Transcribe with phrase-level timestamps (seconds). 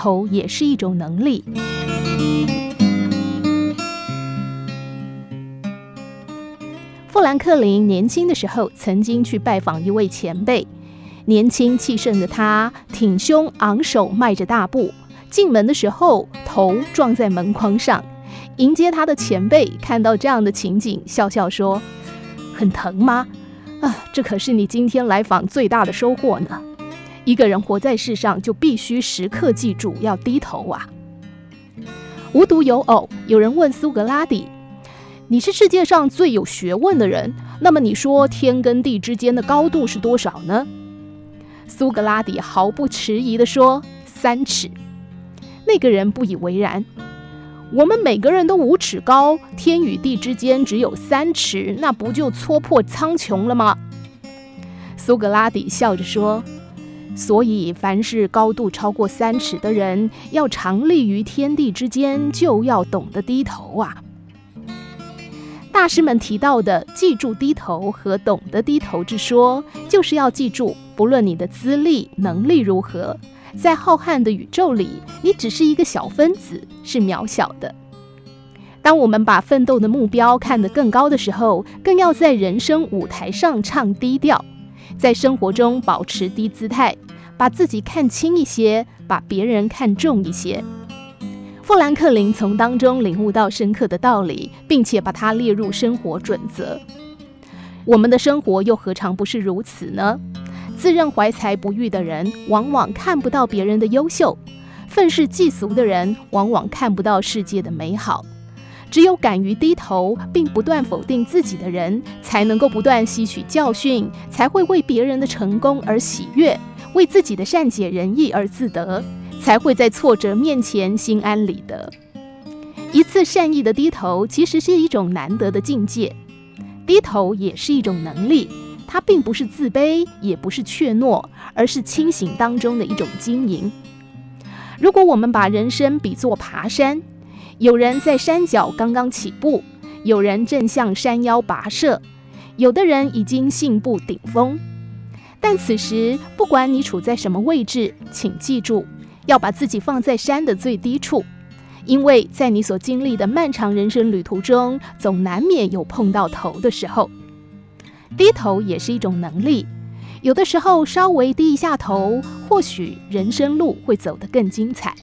[0.00, 1.44] 头也是一种能力。
[7.08, 10.66] 富兰克林年轻的时候曾经去拜访一位前辈，
[11.26, 14.90] 年轻气盛的他挺胸昂首，迈着大步
[15.28, 18.02] 进门的时候，头撞在门框上。
[18.56, 21.82] 迎接他的前辈看到这样的情景，笑笑说
[22.56, 23.26] ：“很疼吗？
[23.82, 26.58] 啊，这可是你今天来访最大的收获呢。
[27.30, 30.88] 一个人活在世上，就必须时刻记住要低头啊。”
[32.34, 34.48] 无独有偶，有人问苏格拉底
[35.28, 40.66] ：“你是世界上最有学问的人，那么你说天跟地之间的高度是多少呢？”
[41.68, 44.68] 苏格拉底毫不迟疑地说：“三尺。”
[45.68, 46.84] 那个人不以为然。
[47.72, 53.78] 我们每个人都五尺高，天与地之间只有三尺，那不就戳破苍穹了吗？
[54.96, 56.42] 苏格拉底笑着说
[57.14, 64.02] ：“所以，凡是高度超过三尺的人，要常立于天地之间，就要懂得低头啊。”
[65.72, 73.16] 大师们提到的“记住低头”和“懂得低头”之说，就是要记住，不论你的资历、能力如何。
[73.56, 74.88] 在浩瀚的宇宙里，
[75.22, 77.74] 你只是一个小分子，是渺小的。
[78.82, 84.44] 当我们把奋斗的目标看得更高的时候，更要在人生舞台上唱低调，
[84.98, 86.96] 在生活中保持低姿态，
[87.40, 90.62] 把自己看轻一些，把别人看重一些。
[91.62, 96.78] 富兰克林从当中领悟到深刻的道理，并且把它列入生活准则。
[97.86, 100.20] 我们的生活又何尝不是如此呢？
[100.76, 104.36] 自认怀才不遇的人，往往看不到别人的优秀；
[104.86, 108.22] 愤世嫉俗的人，往往看不到世界的美好。
[108.90, 116.58] 只有敢于低头，并不断否定自己的人，才能够不断吸取教训，才会为别人的成功而喜悦，
[116.94, 119.02] 为自己的善解人意而自得，
[119.40, 121.90] 才会在挫折面前心安理得。
[122.92, 126.14] 一次善意的低头，其实是一种难得的境界。
[126.86, 128.48] 低头也是一种能力。
[128.92, 131.24] 它并不是自卑，也不是怯懦，
[131.54, 133.70] 而是清醒当中的一种经营。
[134.80, 137.00] 如果我们把人生比作爬山，
[137.58, 139.62] 有人在山脚刚刚起步，
[140.02, 142.02] 有人正向山腰跋涉，
[142.56, 144.58] 有的人已经信步顶峰。
[145.40, 148.86] 但此时，不管你处在什么位置，请记住，
[149.26, 151.24] 要把自己放在山的最低处，
[151.86, 157.10] 因为在你所经历的漫长人生旅途中，总难免有碰到头的时候。
[158.16, 159.66] 低头也是一种能力，
[160.20, 164.94] 有的时候稍微低一下头，或许人生路会走得更精彩。